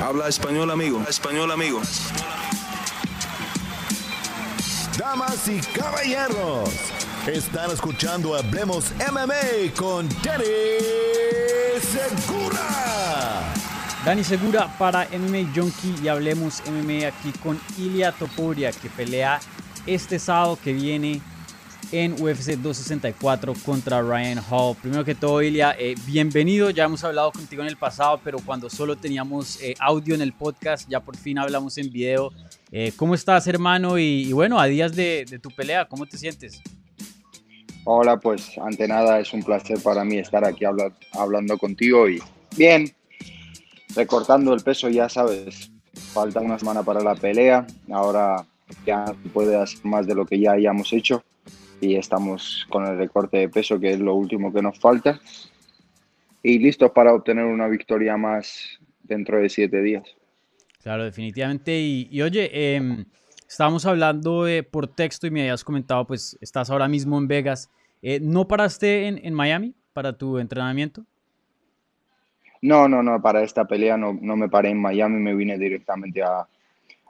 Habla 0.00 0.28
español, 0.28 0.70
amigo. 0.70 1.02
Español, 1.08 1.50
amigo. 1.50 1.80
Damas 4.96 5.48
y 5.48 5.60
caballeros, 5.60 6.70
están 7.26 7.72
escuchando 7.72 8.36
Hablemos 8.36 8.92
MMA 9.10 9.74
con 9.76 10.08
Danny 10.22 10.44
Segura. 11.80 13.52
Dani 14.04 14.22
Segura 14.22 14.72
para 14.78 15.08
MMA 15.08 15.52
Junkie 15.52 15.96
y 16.00 16.06
Hablemos 16.06 16.62
MMA 16.66 17.08
aquí 17.08 17.32
con 17.42 17.60
Ilia 17.76 18.12
Topuria 18.12 18.70
que 18.70 18.88
pelea 18.88 19.40
este 19.84 20.20
sábado 20.20 20.58
que 20.62 20.72
viene 20.72 21.20
en 21.92 22.12
UFC 22.12 22.56
264 22.56 23.54
contra 23.64 24.02
Ryan 24.02 24.40
Hall. 24.50 24.76
Primero 24.76 25.04
que 25.04 25.14
todo, 25.14 25.42
Ilia, 25.42 25.74
eh, 25.78 25.94
bienvenido. 26.06 26.70
Ya 26.70 26.84
hemos 26.84 27.02
hablado 27.04 27.32
contigo 27.32 27.62
en 27.62 27.68
el 27.68 27.76
pasado, 27.76 28.20
pero 28.22 28.38
cuando 28.44 28.68
solo 28.68 28.96
teníamos 28.96 29.60
eh, 29.62 29.74
audio 29.78 30.14
en 30.14 30.20
el 30.20 30.32
podcast, 30.32 30.88
ya 30.88 31.00
por 31.00 31.16
fin 31.16 31.38
hablamos 31.38 31.78
en 31.78 31.90
video. 31.90 32.32
Eh, 32.72 32.92
¿Cómo 32.96 33.14
estás, 33.14 33.46
hermano? 33.46 33.98
Y, 33.98 34.32
bueno, 34.32 34.58
a 34.58 34.66
días 34.66 34.94
de, 34.94 35.24
tu 35.42 35.50
pelea, 35.50 35.86
¿cómo 35.86 36.06
te 36.06 36.18
sientes? 36.18 36.60
Hola, 37.84 38.18
pues 38.18 38.58
ante 38.58 38.86
nada 38.86 39.18
es 39.18 39.32
un 39.32 39.42
placer 39.42 39.80
para 39.82 40.04
mí 40.04 40.18
estar 40.18 40.44
aquí 40.44 40.64
hablando 41.12 41.56
contigo 41.56 42.06
y 42.06 42.20
bien, 42.54 42.94
recortando 43.94 44.52
el 44.52 44.62
peso, 44.62 44.90
ya 44.90 45.08
sabes, 45.08 45.70
falta 46.12 46.40
una 46.40 46.58
semana 46.58 46.82
para 46.82 47.00
la 47.00 47.14
pelea, 47.14 47.66
ahora 47.90 48.44
ya 48.84 49.06
puede 49.32 49.56
hacer 49.56 49.82
más 49.86 50.06
de 50.06 50.14
lo 50.14 50.26
que 50.26 50.38
ya 50.38 50.52
hayamos 50.52 50.92
hecho 50.92 51.24
y 51.80 51.96
estamos 51.96 52.66
con 52.68 52.86
el 52.86 52.98
recorte 52.98 53.38
de 53.38 53.48
peso, 53.48 53.78
que 53.78 53.92
es 53.92 54.00
lo 54.00 54.14
último 54.14 54.52
que 54.52 54.62
nos 54.62 54.78
falta. 54.78 55.20
Y 56.42 56.58
listos 56.58 56.90
para 56.92 57.12
obtener 57.14 57.44
una 57.44 57.68
victoria 57.68 58.16
más 58.16 58.78
dentro 59.02 59.38
de 59.38 59.48
siete 59.48 59.82
días. 59.82 60.04
Claro, 60.82 61.04
definitivamente. 61.04 61.78
Y, 61.78 62.22
oye, 62.22 62.50
eh, 62.52 63.04
estábamos 63.48 63.84
hablando 63.86 64.46
por 64.70 64.86
texto 64.86 65.26
y 65.26 65.30
me 65.30 65.42
habías 65.42 65.64
comentado, 65.64 66.06
pues 66.06 66.38
estás 66.40 66.70
ahora 66.70 66.88
mismo 66.88 67.18
en 67.18 67.28
Vegas. 67.28 67.70
Eh, 68.02 68.20
¿No 68.20 68.46
paraste 68.46 69.06
en, 69.06 69.20
en, 69.24 69.34
Miami 69.34 69.74
para 69.92 70.12
tu 70.12 70.38
entrenamiento? 70.38 71.04
No, 72.62 72.88
no, 72.88 73.02
no, 73.02 73.20
para 73.20 73.42
esta 73.42 73.66
pelea 73.66 73.96
no, 73.96 74.16
no 74.20 74.36
me 74.36 74.48
paré 74.48 74.70
en 74.70 74.80
Miami, 74.80 75.18
me 75.20 75.34
vine 75.34 75.58
directamente 75.58 76.22
a, 76.22 76.46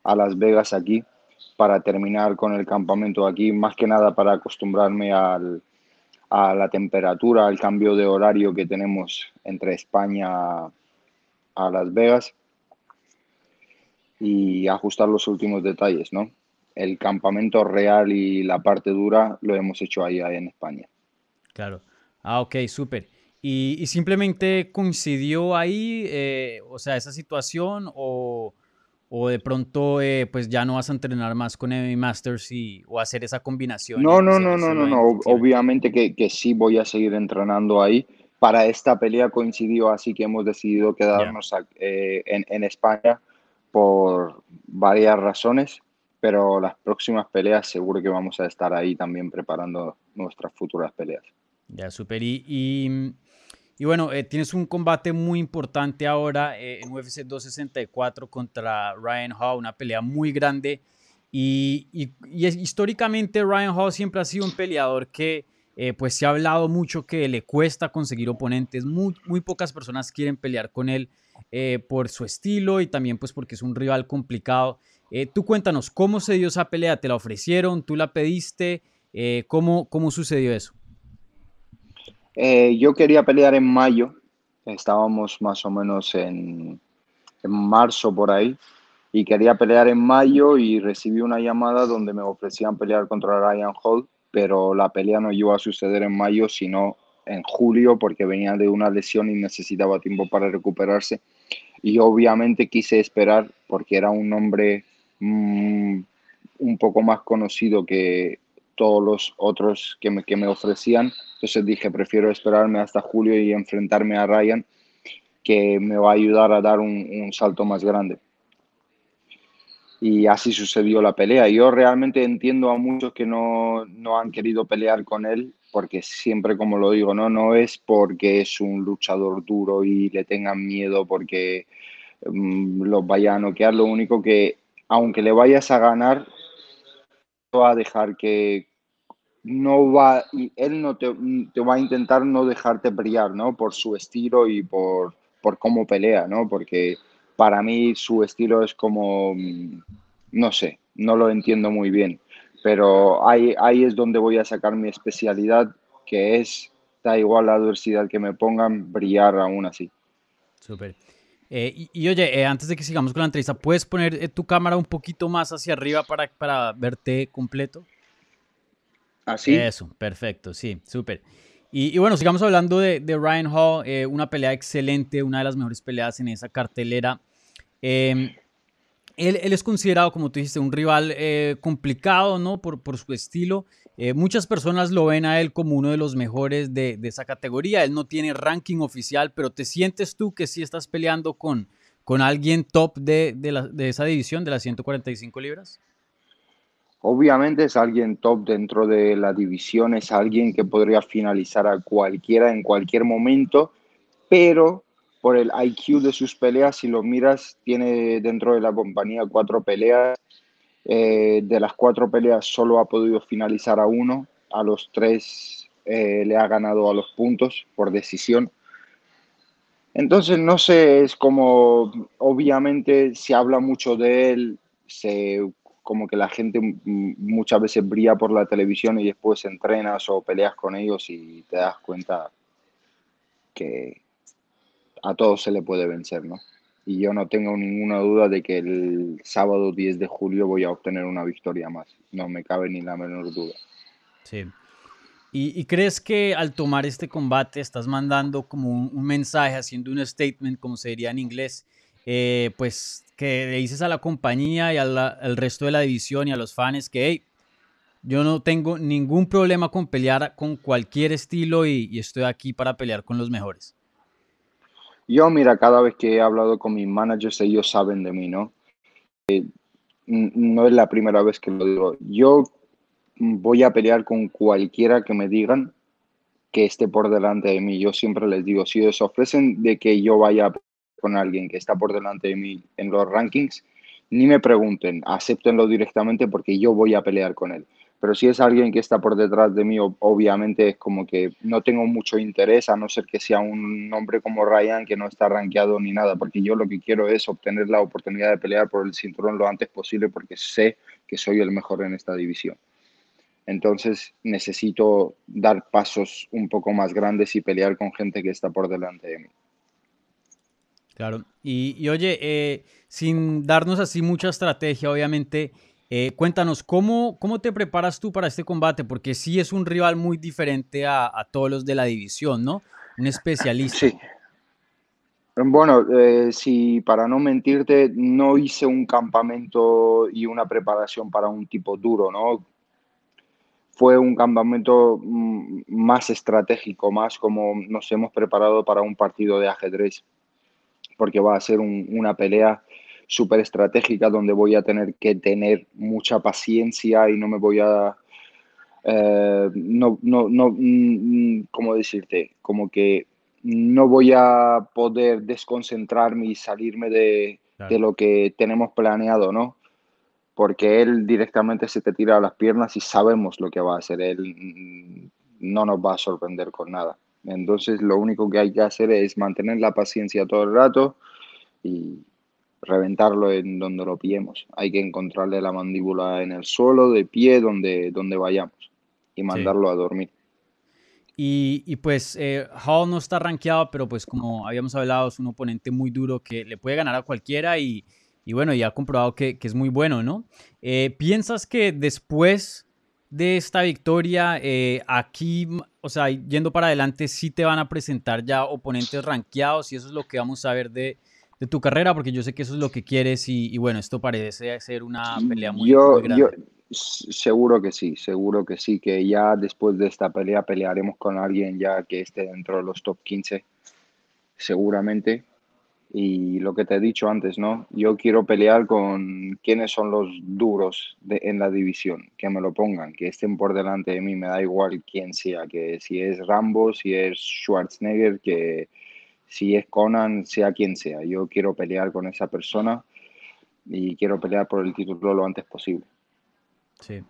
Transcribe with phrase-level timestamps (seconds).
[0.05, 1.05] a Las Vegas aquí
[1.56, 5.62] para terminar con el campamento aquí, más que nada para acostumbrarme al,
[6.31, 10.28] a la temperatura, al cambio de horario que tenemos entre España
[10.64, 12.34] a Las Vegas
[14.20, 16.31] y ajustar los últimos detalles, ¿no?
[16.75, 20.86] El campamento real y la parte dura lo hemos hecho ahí, en España.
[21.53, 21.81] Claro.
[22.22, 23.09] Ah, ok, súper.
[23.41, 28.55] ¿Y, simplemente coincidió ahí, eh, o sea, esa situación o
[29.10, 32.82] o de pronto eh, pues ya no vas a entrenar más con MMA Masters y,
[32.86, 34.02] o hacer esa combinación?
[34.02, 38.06] No, no, no, no, no, no, obviamente que, que, sí voy a seguir entrenando ahí.
[38.38, 43.20] Para esta pelea coincidió así que hemos decidido quedarnos eh, en, en, España
[43.72, 45.80] por varias razones,
[46.20, 51.24] pero las próximas peleas seguro que vamos a estar ahí también preparando nuestras futuras peleas.
[51.68, 52.22] Ya, super.
[52.22, 53.12] y y
[53.84, 59.59] bueno, eh, tienes un combate muy importante ahora eh, en UFC 264 contra Ryan Hall,
[59.59, 60.83] una pelea muy grande.
[61.31, 62.12] Y, y,
[62.47, 65.47] históricamente Ryan Hall siempre ha sido un peleador que
[65.77, 68.84] eh, pues se ha hablado mucho que le cuesta conseguir oponentes.
[68.84, 71.09] Muy, muy pocas personas quieren pelear con él
[71.89, 74.81] por su estilo y también pues porque es un rival complicado.
[75.33, 77.00] tú cuéntanos, ¿cómo se dio esa pelea?
[77.00, 77.84] ¿Te la ofrecieron?
[77.84, 78.83] ¿Tú la pediste?
[79.47, 80.78] ¿cómo, ¿Cómo sucedió eso?
[82.41, 84.15] Eh, yo quería pelear en mayo,
[84.65, 86.81] estábamos más o menos en,
[87.43, 88.56] marzo por ahí,
[89.10, 93.72] y quería pelear en mayo y recibí una llamada donde me ofrecían pelear contra Ryan
[93.82, 96.97] Hall, pero la pelea no iba a suceder en mayo, sino
[97.27, 101.21] en julio, porque venía de una lesión y necesitaba tiempo para recuperarse.
[101.82, 104.84] Y obviamente quise esperar porque era un hombre
[105.19, 106.00] mm,
[106.60, 108.38] un poco más conocido que,
[108.78, 111.12] todos los otros que me, que me ofrecían.
[111.38, 114.66] Entonces dije, prefiero esperarme hasta julio y enfrentarme a Ryan,
[115.44, 118.19] que me va a ayudar a dar un, salto más grande.
[120.00, 121.48] Y así sucedió la pelea.
[121.48, 126.56] Yo realmente entiendo a muchos que no, no han querido pelear con él, porque siempre,
[126.56, 131.06] como lo digo, no, no es porque es un luchador duro y le tengan miedo
[131.06, 131.66] porque
[132.22, 133.75] um, los vaya a noquear.
[133.75, 136.27] Lo único que, aunque le vayas a ganar,
[137.54, 138.67] va a dejar que,
[139.44, 140.25] no va,
[140.56, 143.56] él no te, va a intentar no dejarte brillar, ¿no?
[143.56, 146.49] Por su estilo y por, por cómo pelea, ¿no?
[146.49, 146.97] Porque
[147.37, 149.82] para mí su estilo es como, mm,
[150.32, 152.21] no sé, no lo entiendo muy bien,
[152.62, 156.72] pero ahí, ahí es donde voy a sacar mi especialidad, que es,
[157.04, 159.91] da igual la adversidad que me pongan, brillar aún así.
[160.60, 160.97] Súper.
[161.50, 164.44] Eh, y, oye, eh, antes de que sigamos con la entrevista, ¿puedes poner eh, tu
[164.44, 167.87] cámara un poquito más hacia arriba para, para verte completo?
[169.28, 169.55] Así.
[169.55, 171.22] Eso, perfecto, sí, súper.
[171.71, 175.83] Y, bueno, sigamos hablando de, Ryan Hall, eh, una pelea excelente, una de las mejores
[175.83, 177.21] peleas en esa cartelera.
[177.83, 178.34] Em,
[179.19, 182.63] él, es considerado, como tú dijiste, un rival eh, complicado, ¿no?
[182.63, 183.66] Por, por su estilo.
[183.98, 187.84] Eh, muchas personas lo ven a él como uno de los mejores de, esa categoría.
[187.84, 191.69] Él no tiene ranking oficial, pero ¿te sientes tú que sí estás peleando con,
[192.03, 195.81] con alguien top de, de esa división, de las 145 libras?
[197.00, 202.50] Obviamente es alguien top dentro de la división, es alguien que podría finalizar a cualquiera
[202.50, 203.72] en cualquier momento,
[204.28, 204.83] pero
[205.21, 209.62] por el IQ de sus peleas, si lo miras, tiene dentro de la compañía cuatro
[209.62, 210.18] peleas.
[210.84, 216.24] Eh, de las cuatro peleas solo ha podido finalizar a uno, a los tres eh,
[216.24, 218.50] le ha ganado a los puntos por decisión.
[219.95, 225.41] Entonces, no sé, es como, obviamente se habla mucho de él, se,
[225.88, 230.54] como que la gente muchas veces brilla por la televisión y después entrenas o peleas
[230.54, 232.30] con ellos y te das cuenta
[233.54, 234.02] que
[235.02, 236.38] a todos se le puede vencer, ¿no?
[236.84, 240.70] Y yo no tengo ninguna duda de que el sábado 10 de julio voy a
[240.70, 241.96] obtener una victoria más.
[242.12, 243.54] No me cabe ni la menor duda.
[244.24, 244.44] Sí.
[245.32, 250.60] ¿Y, crees que al tomar este combate estás mandando como un, mensaje, haciendo un statement,
[250.60, 251.66] como se diría en inglés,
[252.04, 256.32] eh, pues que le dices a la compañía y al resto de la división y
[256.32, 257.25] a los fans que, hey,
[258.02, 263.02] yo no tengo ningún problema con pelear con cualquier estilo y, estoy aquí para pelear
[263.02, 263.75] con los mejores?
[265.09, 268.52] Yo, mira, cada vez que he hablado con mis managers, ellos saben de mí, ¿no?
[269.26, 269.44] Eh,
[270.06, 271.97] no es la primera vez que lo digo.
[271.99, 272.44] Yo
[273.16, 275.73] voy a pelear con cualquiera que me digan
[276.52, 277.80] que esté por delante de mí.
[277.80, 280.52] Yo siempre les digo, si os ofrecen de que yo vaya
[281.00, 283.64] con alguien que está por delante de mí en los rankings,
[284.11, 287.66] ni me pregunten, acéptenlo directamente porque yo voy a pelear con él.
[288.00, 291.62] Pero si es alguien que está por detrás de mí, obviamente es como que no
[291.62, 295.28] tengo mucho interés, a no ser que sea un hombre como Ryan que no está
[295.28, 298.87] rankeado ni nada, porque yo lo que quiero es obtener la oportunidad de pelear por
[298.87, 300.76] el cinturón lo antes posible porque sé
[301.09, 302.56] que soy el mejor en esta división.
[303.47, 308.68] Entonces necesito dar pasos un poco más grandes y pelear con gente que está por
[308.68, 309.28] delante de mí.
[310.99, 311.23] Claro.
[311.45, 315.52] Y, oye, eh, sin darnos así mucha estrategia, obviamente,
[315.90, 318.83] eh, cuéntanos, ¿cómo, ¿cómo te preparas tú para este combate?
[318.83, 322.62] Porque sí es un rival muy diferente a, todos los de la división, ¿no?
[322.99, 323.78] Un especialista.
[323.78, 323.97] Sí.
[325.37, 331.47] Bueno, eh, si para no mentirte, no hice un campamento y una preparación para un
[331.47, 332.45] tipo duro, ¿no?
[333.71, 339.47] fue un campamento mm, más estratégico, más como nos hemos preparado para un partido de
[339.47, 340.02] ajedrez,
[340.99, 342.62] porque va a ser una pelea
[343.06, 347.97] súper estratégica donde voy a tener que tener mucha paciencia y no me voy a...
[348.85, 352.33] Eh, no, no, no, mm, ¿cómo decirte?
[352.42, 353.06] Como que
[353.42, 357.40] no voy a poder desconcentrarme y salirme de,
[357.71, 359.56] de lo que tenemos planeado, ¿no?
[360.38, 363.78] porque él directamente se te tira a las piernas y sabemos lo que va a
[363.78, 364.00] hacer.
[364.00, 366.97] Él no nos va a sorprender con nada.
[367.25, 370.97] Entonces lo único que hay que hacer es mantener la paciencia todo el rato
[371.62, 371.99] y
[372.62, 374.47] reventarlo en donde lo pillemos.
[374.56, 378.70] Hay que encontrarle la mandíbula en el suelo, de pie, donde, donde vayamos
[379.14, 380.11] y mandarlo a dormir.
[381.20, 385.73] Y, pues eh, Hall no está rankeado, pero pues como habíamos hablado, es un oponente
[385.73, 387.85] muy duro que le puede ganar a cualquiera y,
[388.25, 390.28] y bueno, ya ha comprobado que, es muy bueno, ¿no?
[390.62, 392.67] Eh, ¿Piensas que después
[393.11, 395.49] de esta victoria, eh, aquí,
[395.81, 399.88] o sea, yendo para adelante, sí te van a presentar ya oponentes rankeados y eso
[399.88, 400.99] es lo que vamos a ver de,
[401.49, 401.95] tu carrera?
[401.95, 405.19] Porque yo sé que eso es lo que quieres y, bueno, esto parece ser una
[405.28, 406.19] pelea muy, yo, grande.
[406.19, 406.31] Yo,
[406.71, 411.59] seguro que sí, seguro que sí, que ya después de esta pelea pelearemos con alguien
[411.59, 413.45] ya que esté dentro de los top 15,
[414.37, 415.25] seguramente.
[415.90, 417.66] Y lo que te he dicho antes, ¿no?
[417.70, 422.52] Yo quiero pelear con quienes son los duros de, en la división, que me lo
[422.52, 426.18] pongan, que estén por delante de mí, me da igual quién sea, que si es
[426.26, 428.68] Rambo, si es Schwarzenegger, que
[429.26, 431.02] si es Conan, sea quien sea.
[431.04, 432.85] Yo quiero pelear con esa persona
[433.64, 435.85] y quiero pelear por el título lo antes posible.
[436.80, 437.02] Sí.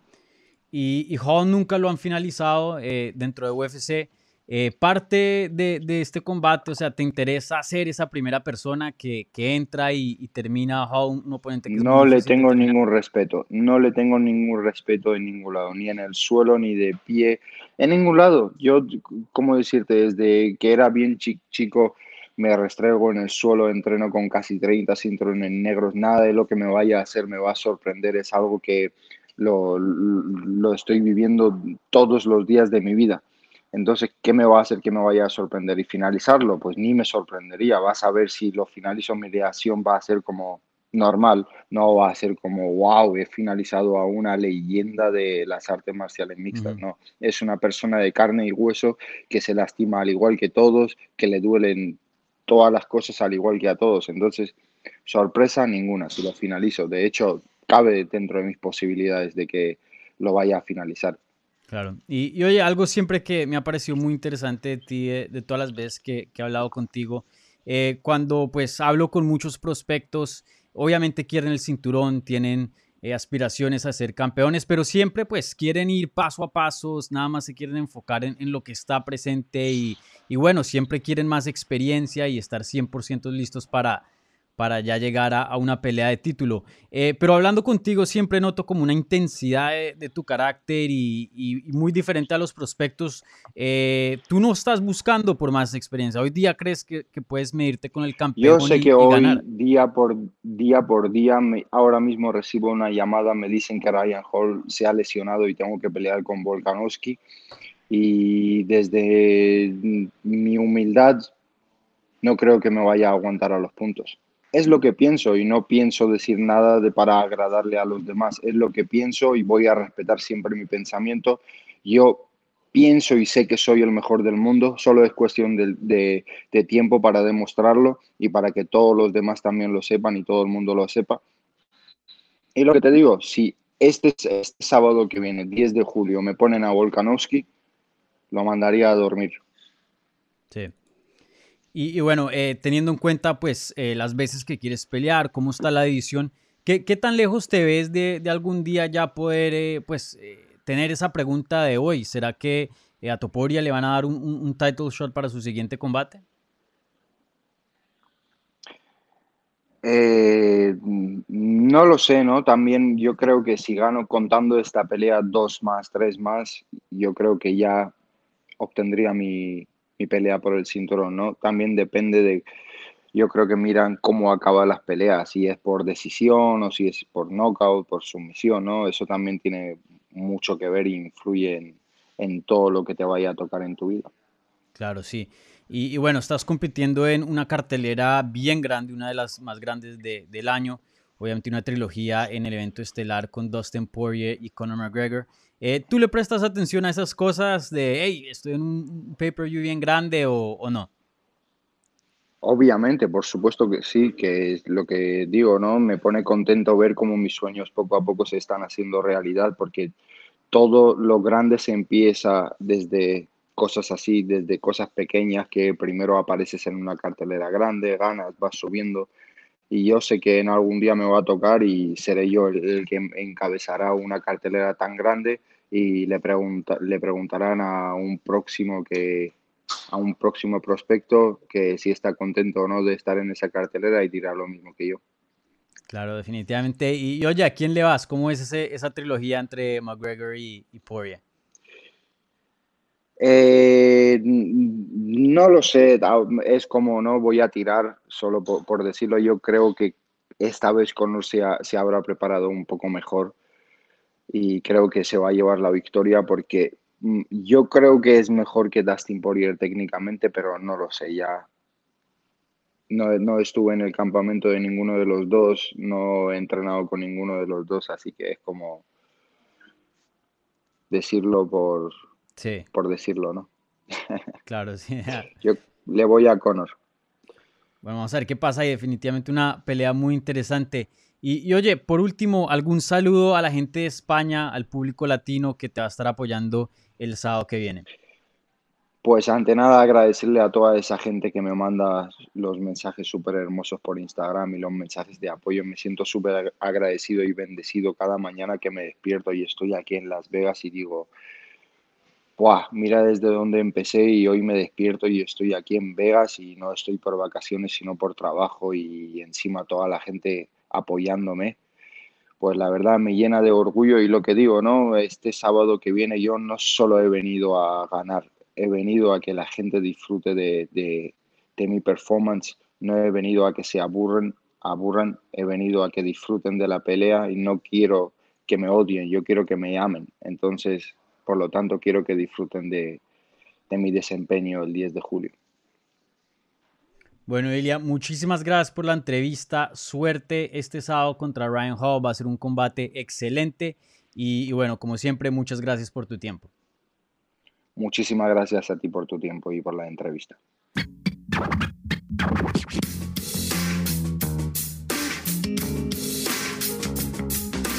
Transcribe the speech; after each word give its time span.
Y, 0.70 1.06
y 1.08 1.18
nunca 1.47 1.78
lo 1.78 1.88
han 1.88 1.99
finalizado 1.99 2.78
eh, 2.78 3.12
dentro 3.14 3.47
de 3.47 3.52
UFC. 3.52 4.08
Eh, 4.50 4.73
parte 4.73 5.50
de, 5.52 6.00
este 6.00 6.23
combate, 6.23 6.71
o 6.71 6.75
sea, 6.75 6.90
¿te 6.90 7.02
interesa 7.02 7.62
ser 7.62 7.87
esa 7.87 8.09
primera 8.09 8.43
persona 8.43 8.93
que, 8.93 9.26
entra 9.37 9.93
y, 9.93 10.26
termina 10.33 10.85
a 10.85 11.05
un, 11.05 11.31
oponente 11.31 11.69
que 11.69 11.76
No 11.76 12.07
le 12.07 12.23
tengo 12.23 12.55
ningún 12.55 12.88
respeto, 12.88 13.45
no 13.50 13.78
le 13.78 13.93
tengo 13.93 14.19
ningún 14.19 14.64
respeto 14.64 15.14
en 15.14 15.26
ningún 15.26 15.52
lado, 15.52 15.75
ni 15.75 15.90
en 15.90 15.99
el 15.99 16.14
suelo, 16.14 16.59
ni 16.59 16.75
de 16.75 16.97
pie, 17.05 17.40
en 17.76 17.90
ningún 17.90 18.17
lado. 18.17 18.55
Yo, 18.59 18.87
¿cómo 19.33 19.55
decirte? 19.55 19.93
Desde 19.93 20.57
que 20.57 20.73
era 20.73 20.88
bien 20.88 21.19
chico 21.19 21.97
me 22.38 22.57
restrego 22.57 23.11
en 23.11 23.19
el 23.19 23.28
suelo, 23.28 23.69
entreno 23.69 24.09
con 24.09 24.31
casi 24.31 24.59
30 24.59 24.97
cinturones 24.97 25.50
negros, 25.50 25.95
nada 25.95 26.23
de 26.23 26.33
lo 26.33 26.47
que 26.47 26.55
me 26.55 26.67
vaya 26.67 27.00
a 27.00 27.02
hacer 27.02 27.26
me 27.26 27.37
va 27.37 27.50
a 27.50 27.55
sorprender, 27.55 28.17
es 28.17 28.33
algo 28.33 28.61
que 28.61 28.93
lo, 29.37 29.78
lo 29.78 30.73
estoy 30.73 31.00
viviendo 31.00 31.61
todos 31.90 32.25
los 32.25 32.47
días 32.47 32.71
de 32.71 32.81
mi 32.81 32.95
vida. 32.95 33.23
Entonces, 33.72 34.10
¿qué 34.22 34.32
me 34.32 34.44
va 34.44 34.58
a 34.58 34.62
hacer 34.62 34.80
que 34.80 34.90
me 34.90 35.00
vaya 35.00 35.26
a 35.26 35.28
sorprender? 35.28 35.78
Y 35.78 35.84
finalizarlo, 35.84 36.58
pues 36.58 36.76
ni 36.78 36.94
me 36.94 37.04
sorprendería. 37.04 37.78
Vas 37.78 38.02
a 38.02 38.10
ver 38.10 38.30
si 38.30 38.50
lo 38.52 38.66
finalizo 38.66 39.14
mi 39.14 39.28
reacción 39.28 39.84
va 39.87 39.96
a 39.96 40.00
ser 40.00 40.22
como 40.22 40.60
normal, 40.92 41.46
no 41.70 41.96
va 41.96 42.10
a 42.10 42.14
ser 42.14 42.37
como, 42.37 42.72
wow, 42.72 43.14
he 43.16 43.26
finalizado 43.26 43.98
a 43.98 44.06
una 44.06 44.37
leyenda 44.37 45.10
de 45.10 45.44
las 45.46 45.68
artes 45.68 45.94
marciales 45.94 46.38
mixtas, 46.38 46.78
no. 46.78 46.98
Es 47.20 47.42
una 47.42 47.58
persona 47.58 47.98
de 47.98 48.12
carne 48.12 48.46
y 48.46 48.52
hueso 48.52 48.96
que 49.28 49.40
se 49.40 49.54
lastima 49.54 50.00
al 50.00 50.08
igual 50.08 50.38
que 50.38 50.48
todos, 50.48 50.96
que 51.16 51.26
le 51.26 51.40
duelen 51.40 51.98
todas 52.46 52.72
las 52.72 52.87
cosas 52.87 53.20
al 53.20 53.34
igual 53.34 53.58
que 53.58 53.68
a 53.68 53.76
todos. 53.76 54.08
Entonces, 54.08 54.54
sorpresa 55.04 55.66
ninguna 55.66 56.08
si 56.08 56.22
lo 56.22 56.32
finalizo. 56.32 56.88
De 56.88 57.04
hecho, 57.04 57.42
cabe 57.66 58.04
dentro 58.04 58.38
de 58.38 58.46
mis 58.46 58.58
posibilidades 58.58 59.34
de 59.34 59.46
que 59.46 59.78
lo 60.18 60.32
vaya 60.32 60.58
a 60.58 60.62
finalizar. 60.62 61.18
Claro. 61.68 61.98
Y, 62.08 62.42
oye, 62.44 62.62
algo 62.62 62.87
siempre 62.87 63.22
que 63.22 63.46
me 63.46 63.54
ha 63.54 63.62
parecido 63.62 63.94
muy 63.94 64.14
interesante 64.14 64.70
de 64.70 64.78
ti, 64.78 65.06
de, 65.08 65.42
todas 65.42 65.58
las 65.58 65.75
veces 65.75 66.00
que, 66.00 66.30
he 66.34 66.42
hablado 66.42 66.70
contigo, 66.70 67.26
eh, 67.66 67.98
cuando 68.00 68.48
pues 68.50 68.80
hablo 68.80 69.10
con 69.10 69.26
muchos 69.26 69.58
prospectos, 69.58 70.46
obviamente 70.72 71.26
quieren 71.26 71.52
el 71.52 71.60
cinturón, 71.60 72.22
tienen 72.22 72.72
eh, 73.02 73.12
aspiraciones 73.12 73.84
a 73.84 73.92
ser 73.92 74.14
campeones, 74.14 74.64
pero 74.64 74.82
siempre 74.82 75.26
pues 75.26 75.54
quieren 75.54 75.90
ir 75.90 76.10
paso 76.10 76.42
a 76.42 76.50
paso, 76.50 76.98
nada 77.10 77.28
más 77.28 77.44
se 77.44 77.54
quieren 77.54 77.76
enfocar 77.76 78.25
en, 78.25 78.50
lo 78.50 78.64
que 78.64 78.72
está 78.72 79.04
presente 79.04 79.70
y, 79.70 79.98
y, 80.26 80.37
bueno, 80.37 80.64
siempre 80.64 81.02
quieren 81.02 81.26
más 81.26 81.46
experiencia 81.46 82.28
y 82.28 82.38
estar 82.38 82.62
100% 82.62 83.30
listos 83.30 83.66
para, 83.66 84.04
para 84.59 84.81
ya 84.81 84.99
llegar 84.99 85.35
a, 85.35 85.57
una 85.57 85.81
pelea 85.81 86.09
de 86.09 86.17
título. 86.17 86.65
Eh, 86.91 87.15
pero 87.21 87.35
hablando 87.35 87.62
contigo 87.62 88.05
siempre 88.05 88.41
noto 88.41 88.67
como 88.67 88.83
una 88.83 88.93
intensidad 88.93 89.71
de, 89.71 90.09
tu 90.09 90.25
carácter 90.25 90.91
y, 90.91 91.62
muy 91.69 91.93
diferente 91.93 92.35
a 92.35 92.38
los 92.38 92.53
prospectos. 92.53 93.25
Eh, 93.55 94.19
tú 94.27 94.41
no 94.41 94.50
estás 94.50 94.81
buscando 94.81 95.38
por 95.38 95.53
más 95.53 95.75
experiencia. 95.75 96.21
Hoy 96.21 96.31
día 96.31 96.55
crees 96.55 96.85
que, 96.85 97.05
puedes 97.29 97.55
medirte 97.55 97.88
con 97.88 98.03
el 98.03 98.17
campeón. 98.17 98.59
Yo 98.59 98.67
sé 98.67 98.81
que 98.81 98.93
hoy, 98.93 99.23
día 99.45 99.87
por 99.87 100.17
día 100.43 100.83
por 100.83 101.12
día, 101.12 101.38
ahora 101.71 102.00
mismo 102.00 102.33
recibo 102.33 102.73
una 102.73 102.91
llamada, 102.91 103.35
me 103.35 103.49
dicen 103.49 103.79
que 103.79 103.93
Ryan 103.93 104.25
Hall 104.33 104.65
se 104.67 104.87
ha 104.87 104.93
lesionado 104.93 105.47
y 105.47 105.55
tengo 105.55 105.79
que 105.79 105.88
pelear 105.88 106.25
con 106.25 106.43
Volkanovski. 106.43 107.17
Y 107.88 108.65
desde 108.65 109.73
mi 110.25 110.59
humildad, 110.59 111.21
no 112.23 112.37
creo 112.37 112.59
que 112.59 112.71
me 112.71 112.85
vaya 112.85 113.11
a 113.11 113.12
aguantar 113.12 113.53
a 113.53 113.61
los 113.61 113.73
puntos 113.73 114.19
es 114.52 114.67
lo 114.67 114.81
que 114.81 114.93
pienso 114.93 115.37
y 115.37 115.45
no 115.45 115.67
pienso 115.67 116.09
decir 116.09 116.38
nada 116.38 116.81
de 116.81 116.90
para 116.90 117.21
agradarle 117.21 117.78
a 117.78 117.85
los 117.85 118.05
demás. 118.05 118.40
Es 118.43 118.55
lo 118.55 118.71
que 118.73 118.85
pienso 118.85 119.37
y 119.37 119.43
voy 119.43 119.67
a 119.67 119.75
respetar 119.75 120.21
siempre 120.21 120.57
mi 120.57 120.67
pensamiento. 120.67 121.40
Yo 121.85 122.28
pienso 122.73 123.17
y 123.17 123.26
sé 123.26 123.47
que 123.47 123.57
soy 123.57 123.83
el 123.83 123.90
mejor 123.90 124.23
del 124.23 124.37
mundo, 124.37 124.76
solo 124.78 125.05
es 125.05 125.12
cuestión 125.12 125.57
de, 125.57 126.25
tiempo 126.67 127.00
para 127.00 127.23
demostrarlo 127.23 127.99
y 128.19 128.28
para 128.28 128.50
que 128.52 128.64
todos 128.64 128.97
los 128.97 129.12
demás 129.12 129.43
también 129.43 129.73
lo 129.73 129.83
sepan 129.83 130.17
y 130.17 130.25
todo 130.25 130.43
el 130.43 130.49
mundo 130.49 130.75
lo 130.75 130.88
sepa. 130.88 131.21
Y 132.55 132.64
lo 132.64 132.73
que 132.73 132.81
te 132.81 132.90
digo, 132.90 133.21
si 133.21 133.55
este, 133.78 134.09
este 134.09 134.64
sábado 134.64 135.09
que 135.09 135.21
viene, 135.21 135.45
10 135.45 135.75
de 135.75 135.83
julio, 135.83 136.23
me 136.23 136.35
ponen 136.35 136.64
a 136.64 136.71
Volkanovski, 136.71 137.47
lo 138.31 138.45
mandaría 138.45 138.90
a 138.90 138.95
dormir. 138.95 139.33
Sí. 140.50 140.69
Y, 141.80 142.00
bueno, 142.00 142.28
eh, 142.32 142.58
teniendo 142.61 142.90
en 142.90 142.99
cuenta 142.99 143.38
pues 143.38 143.73
eh, 143.76 143.94
las 143.94 144.16
veces 144.16 144.44
que 144.44 144.58
quieres 144.58 144.85
pelear, 144.85 145.30
cómo 145.30 145.52
está 145.52 145.70
la 145.70 145.82
división, 145.82 146.32
¿qué, 146.64 146.80
tan 146.80 147.16
lejos 147.16 147.47
te 147.47 147.64
ves 147.64 147.92
de, 147.92 148.20
algún 148.28 148.64
día 148.64 148.87
ya 148.87 149.14
poder 149.14 149.54
eh, 149.54 149.80
pues 149.87 150.18
tener 150.64 150.90
esa 150.90 151.12
pregunta 151.12 151.62
de 151.62 151.78
hoy? 151.78 152.04
¿Será 152.04 152.32
que 152.32 152.70
a 153.08 153.16
Toporia 153.18 153.62
le 153.62 153.70
van 153.70 153.85
a 153.85 153.92
dar 153.92 154.06
un, 154.06 154.56
title 154.58 154.88
shot 154.90 155.12
para 155.12 155.28
su 155.28 155.40
siguiente 155.40 155.78
combate? 155.78 156.20
no 161.28 161.87
lo 161.87 161.97
sé, 161.97 162.25
¿no? 162.25 162.42
También 162.42 162.99
yo 162.99 163.14
creo 163.14 163.44
que 163.44 163.56
si 163.56 163.76
gano 163.76 164.08
contando 164.08 164.58
esta 164.58 164.82
pelea 164.82 165.20
dos 165.23 165.62
más, 165.62 165.92
tres 165.92 166.18
más, 166.18 166.64
yo 166.90 167.14
creo 167.14 167.38
que 167.38 167.56
ya 167.56 167.94
obtendría 168.56 169.14
mi, 169.14 169.68
mi 169.99 170.07
pelea 170.07 170.38
por 170.38 170.55
el 170.55 170.67
cinturón, 170.67 171.17
¿no? 171.17 171.35
También 171.35 171.75
depende 171.76 172.23
de, 172.23 172.45
yo 173.12 173.28
creo 173.28 173.49
que 173.49 173.57
miran 173.57 173.99
cómo 174.00 174.33
acaban 174.33 174.69
las 174.69 174.81
peleas, 174.81 175.31
si 175.31 175.47
es 175.47 175.59
por 175.59 175.85
decisión 175.85 176.62
o 176.62 176.71
si 176.71 176.88
es 176.88 177.05
por 177.11 177.31
knockout, 177.31 177.88
por 177.88 178.05
sumisión, 178.05 178.64
¿no? 178.64 178.87
Eso 178.87 179.07
también 179.07 179.40
tiene 179.40 179.78
mucho 180.11 180.57
que 180.59 180.69
ver 180.69 180.87
e 180.87 180.90
influye 180.90 181.75
en, 182.17 182.43
todo 182.43 182.71
lo 182.71 182.85
que 182.85 182.95
te 182.95 183.05
vaya 183.05 183.31
a 183.31 183.35
tocar 183.35 183.62
en 183.62 183.76
tu 183.76 183.88
vida. 183.88 184.11
Claro, 184.73 185.02
sí. 185.02 185.28
Y, 185.69 185.97
bueno, 185.99 186.19
estás 186.19 186.45
compitiendo 186.45 187.07
en 187.07 187.23
una 187.23 187.47
cartelera 187.47 188.23
bien 188.23 188.61
grande, 188.61 188.95
una 188.95 189.09
de 189.09 189.14
las 189.14 189.40
más 189.40 189.61
grandes 189.61 189.99
del 189.99 190.49
año. 190.49 190.81
Obviamente 191.19 191.50
una 191.50 191.62
trilogía 191.62 192.26
en 192.26 192.47
el 192.47 192.55
evento 192.55 192.81
estelar 192.81 193.31
con 193.31 193.50
Dustin 193.50 193.87
Poirier 193.87 194.38
y 194.40 194.50
Conor 194.50 194.78
McGregor. 194.78 195.26
Eh, 195.61 195.85
¿Tú 195.88 195.99
le 195.99 196.09
prestas 196.09 196.45
atención 196.45 196.85
a 196.85 196.91
esas 196.91 197.15
cosas 197.15 197.71
de, 197.71 198.05
hey, 198.05 198.27
estoy 198.31 198.53
en 198.53 198.62
un 198.62 199.15
pay-per-view 199.19 199.61
bien 199.62 199.81
grande 199.81 200.25
o, 200.27 200.71
no? 200.71 200.88
Obviamente, 202.41 203.09
por 203.09 203.25
supuesto 203.25 203.69
que 203.69 203.83
sí, 203.83 204.12
que 204.12 204.53
es 204.55 204.69
lo 204.69 204.87
que 204.87 205.27
digo, 205.29 205.59
¿no? 205.59 205.81
Me 205.81 205.99
pone 205.99 206.23
contento 206.23 206.77
ver 206.77 206.95
cómo 206.95 207.17
mis 207.17 207.35
sueños 207.35 207.73
poco 207.73 207.97
a 207.97 208.05
poco 208.05 208.25
se 208.25 208.37
están 208.37 208.62
haciendo 208.62 209.03
realidad, 209.03 209.57
porque 209.59 209.91
todo 210.49 210.97
lo 210.97 211.21
grande 211.21 211.59
se 211.59 211.73
empieza 211.73 212.55
desde 212.61 213.27
cosas 213.57 213.91
así, 213.91 214.23
desde 214.23 214.61
cosas 214.61 214.88
pequeñas 214.91 215.49
que 215.49 215.75
primero 215.75 216.17
apareces 216.17 216.65
en 216.69 216.77
una 216.77 216.97
cartelera 216.97 217.50
grande, 217.50 217.97
ganas, 217.97 218.38
vas 218.38 218.57
subiendo. 218.57 219.09
Y 219.70 219.84
yo 219.84 220.00
sé 220.00 220.18
que 220.18 220.38
en 220.40 220.48
algún 220.48 220.80
día 220.80 220.94
me 220.94 221.04
va 221.04 221.18
a 221.18 221.25
tocar 221.25 221.62
y 221.62 221.96
seré 221.96 222.28
yo 222.30 222.48
el 222.48 222.87
que 222.87 222.96
encabezará 223.16 223.92
una 223.92 224.20
cartelera 224.20 224.75
tan 224.75 224.96
grande 224.96 225.40
y 225.70 226.06
le, 226.06 226.20
pregunta, 226.20 226.78
le 226.80 226.98
preguntarán 226.98 227.60
a 227.60 227.94
un 227.94 228.18
próximo 228.18 228.82
que 228.82 229.34
a 229.90 229.96
un 229.96 230.14
próximo 230.14 230.60
prospecto 230.60 231.40
que 231.48 231.76
si 231.76 231.90
está 231.90 232.14
contento 232.14 232.62
o 232.62 232.68
no 232.68 232.82
de 232.82 232.94
estar 232.94 233.18
en 233.18 233.30
esa 233.30 233.50
cartelera 233.50 234.02
y 234.02 234.08
dirá 234.08 234.34
lo 234.34 234.48
mismo 234.48 234.75
que 234.75 234.88
yo. 234.88 235.00
Claro, 235.87 236.16
definitivamente. 236.16 236.94
Y, 236.94 237.25
oye, 237.25 237.44
¿a 237.44 237.54
quién 237.54 237.72
le 237.72 237.82
vas? 237.82 238.06
¿Cómo 238.06 238.30
es 238.30 238.40
ese, 238.40 238.75
esa 238.75 238.92
trilogía 238.92 239.40
entre 239.40 239.80
McGregor 239.80 240.37
y, 240.37 240.66
y? 240.72 240.80
Eh, 243.20 244.20
no 244.22 245.48
lo 245.48 245.62
sé, 245.62 246.00
es 246.44 246.66
como 246.66 247.02
no 247.02 247.20
voy 247.20 247.40
a 247.40 247.48
tirar, 247.48 247.96
solo 248.06 248.44
por, 248.44 248.84
decirlo, 248.84 249.18
yo 249.18 249.38
creo 249.38 249.75
que 249.75 249.94
esta 250.38 250.70
vez 250.70 250.94
Conor 250.94 251.25
se, 251.25 251.42
se 251.62 251.76
habrá 251.76 252.00
preparado 252.02 252.48
un 252.48 252.64
poco 252.64 252.88
mejor 252.88 253.34
y 254.28 254.60
creo 254.60 254.88
que 254.88 255.02
se 255.02 255.18
va 255.18 255.30
a 255.30 255.32
llevar 255.32 255.58
la 255.58 255.70
victoria 255.70 256.22
porque 256.22 256.78
mm, 257.00 257.22
yo 257.30 257.68
creo 257.68 258.00
que 258.00 258.18
es 258.18 258.30
mejor 258.30 258.70
que 258.70 258.82
Dustin 258.84 259.20
Poirier 259.20 259.58
técnicamente, 259.58 260.30
pero 260.30 260.58
no 260.58 260.76
lo 260.76 260.90
sé, 260.90 261.12
ya 261.14 261.48
no, 262.90 263.18
no, 263.18 263.40
estuve 263.40 263.75
en 263.75 263.82
el 263.82 263.92
campamento 263.92 264.48
de 264.48 264.60
ninguno 264.60 264.98
de 264.98 265.04
los 265.06 265.28
dos, 265.28 265.72
no 265.76 266.30
he 266.32 266.37
entrenado 266.37 266.87
con 266.87 267.00
ninguno 267.00 267.40
de 267.40 267.46
los 267.46 267.66
dos, 267.66 267.90
así 267.90 268.12
que 268.12 268.32
es 268.32 268.38
como 268.38 268.84
decirlo 270.88 271.48
por, 271.48 271.92
por 272.73 272.88
decirlo, 272.88 273.33
¿no? 273.33 273.49
Claro, 274.45 274.76
sí. 274.76 275.00
yo 275.42 275.54
le 275.87 276.04
voy 276.04 276.26
a 276.26 276.38
Conor. 276.38 276.71
Bueno, 277.80 277.99
vamos 277.99 278.14
a 278.14 278.18
ver 278.18 278.26
qué 278.26 278.37
pasa 278.37 278.64
y 278.64 278.71
definitivamente 278.71 279.30
una 279.30 279.62
pelea 279.64 279.92
muy 279.92 280.14
interesante. 280.14 280.88
Y, 281.21 281.52
oye, 281.52 281.76
por 281.76 282.00
último, 282.00 282.49
algún 282.49 282.80
saludo 282.80 283.35
a 283.35 283.42
la 283.42 283.50
gente 283.50 283.80
de 283.80 283.87
España, 283.87 284.50
al 284.50 284.66
público 284.66 285.07
latino 285.07 285.57
que 285.57 285.68
te 285.68 285.80
va 285.80 285.87
a 285.87 285.88
estar 285.88 286.07
apoyando 286.07 286.71
el 286.97 287.16
sábado 287.16 287.47
que 287.47 287.59
viene. 287.59 287.85
Pues 289.02 289.28
ante 289.28 289.57
nada 289.57 289.80
agradecerle 289.80 290.40
a 290.40 290.50
toda 290.50 290.76
esa 290.76 290.97
gente 290.97 291.33
que 291.33 291.42
me 291.42 291.54
manda 291.54 292.09
los 292.35 292.59
mensajes 292.59 293.09
súper 293.09 293.37
hermosos 293.37 293.80
por 293.80 293.99
Instagram 293.99 294.54
y 294.54 294.59
los 294.59 294.71
mensajes 294.71 295.18
de 295.18 295.28
apoyo. 295.28 295.64
Me 295.64 295.76
siento 295.76 296.04
súper 296.04 296.52
agradecido 296.61 297.25
y 297.25 297.33
bendecido 297.33 297.95
cada 297.95 298.18
mañana 298.18 298.59
que 298.59 298.71
me 298.71 298.83
despierto 298.83 299.33
y 299.33 299.45
estoy 299.45 299.75
aquí 299.75 299.97
en 299.97 300.09
Las 300.09 300.28
Vegas 300.30 300.64
y 300.64 300.71
digo, 300.71 301.09
Buah, 302.38 302.68
mira 302.71 303.02
desde 303.02 303.26
dónde 303.26 303.59
empecé 303.59 304.04
y 304.04 304.28
hoy 304.28 304.42
me 304.42 304.54
despierto 304.54 305.09
y 305.09 305.21
estoy 305.21 305.54
aquí 305.54 305.75
en 305.76 305.97
Vegas 305.97 306.38
y 306.38 306.54
no 306.54 306.73
estoy 306.73 306.97
por 306.97 307.18
vacaciones 307.18 307.75
sino 307.75 307.97
por 307.97 308.14
trabajo 308.14 308.73
y 308.73 309.21
encima 309.21 309.64
toda 309.64 309.88
la 309.88 309.99
gente 309.99 310.49
apoyándome, 310.71 311.57
pues 312.38 312.57
la 312.57 312.71
verdad 312.71 313.00
me 313.00 313.16
llena 313.16 313.42
de 313.42 313.50
orgullo 313.50 313.99
y 313.99 314.07
lo 314.07 314.23
que 314.23 314.37
digo, 314.37 314.62
¿no? 314.62 314.97
Este 314.97 315.33
sábado 315.33 315.80
que 315.80 315.92
viene 315.92 316.21
yo 316.21 316.38
no 316.38 316.54
solo 316.59 317.00
he 317.00 317.09
venido 317.09 317.61
a 317.61 317.88
ganar, 317.88 318.30
he 318.54 318.68
venido 318.68 319.12
a 319.12 319.21
que 319.21 319.35
la 319.35 319.47
gente 319.47 319.80
disfrute 319.80 320.35
de, 320.37 320.68
de, 320.71 321.66
mi 321.66 321.80
performance, 321.80 322.57
no 322.78 322.97
he 322.97 323.11
venido 323.11 323.47
a 323.47 323.52
que 323.52 323.64
se 323.64 323.80
aburren, 323.80 324.33
aburran, 324.61 325.18
he 325.33 325.45
venido 325.45 325.83
a 325.83 325.90
que 325.90 326.04
disfruten 326.04 326.57
de 326.57 326.68
la 326.68 326.78
pelea 326.80 327.28
y 327.28 327.35
no 327.35 327.59
quiero 327.59 328.12
que 328.47 328.57
me 328.57 328.68
odien, 328.68 329.09
yo 329.09 329.25
quiero 329.25 329.45
que 329.45 329.57
me 329.57 329.76
amen. 329.76 330.07
Entonces, 330.21 330.95
por 331.28 331.37
lo 331.37 331.50
tanto, 331.50 331.78
quiero 331.78 332.04
que 332.04 332.16
disfruten 332.16 332.70
de, 332.70 333.02
de 333.68 333.76
mi 333.76 333.90
desempeño 333.90 334.64
el 334.64 334.73
10 334.73 334.94
de 334.94 335.00
julio. 335.02 335.30
Bueno, 337.26 337.50
Elia, 337.50 337.78
muchísimas 337.78 338.42
gracias 338.42 338.75
por 338.75 338.87
la 338.87 338.94
entrevista. 338.94 339.70
Suerte 339.75 340.58
este 340.58 340.80
sábado 340.80 341.18
contra 341.18 341.49
Ryan 341.49 341.76
Hall. 341.78 342.02
Va 342.02 342.12
a 342.12 342.14
ser 342.14 342.26
un 342.26 342.38
combate 342.38 342.99
excelente. 342.99 343.76
Y, 344.14 344.50
bueno, 344.52 344.78
como 344.78 344.97
siempre, 344.97 345.30
muchas 345.30 345.61
gracias 345.61 345.90
por 345.90 346.06
tu 346.06 346.18
tiempo. 346.18 346.49
Muchísimas 347.76 348.30
gracias 348.30 348.70
a 348.70 348.78
ti 348.78 348.88
por 348.88 349.04
tu 349.04 349.20
tiempo 349.20 349.52
y 349.52 349.61
por 349.61 349.75
la 349.75 349.87
entrevista. 349.87 350.38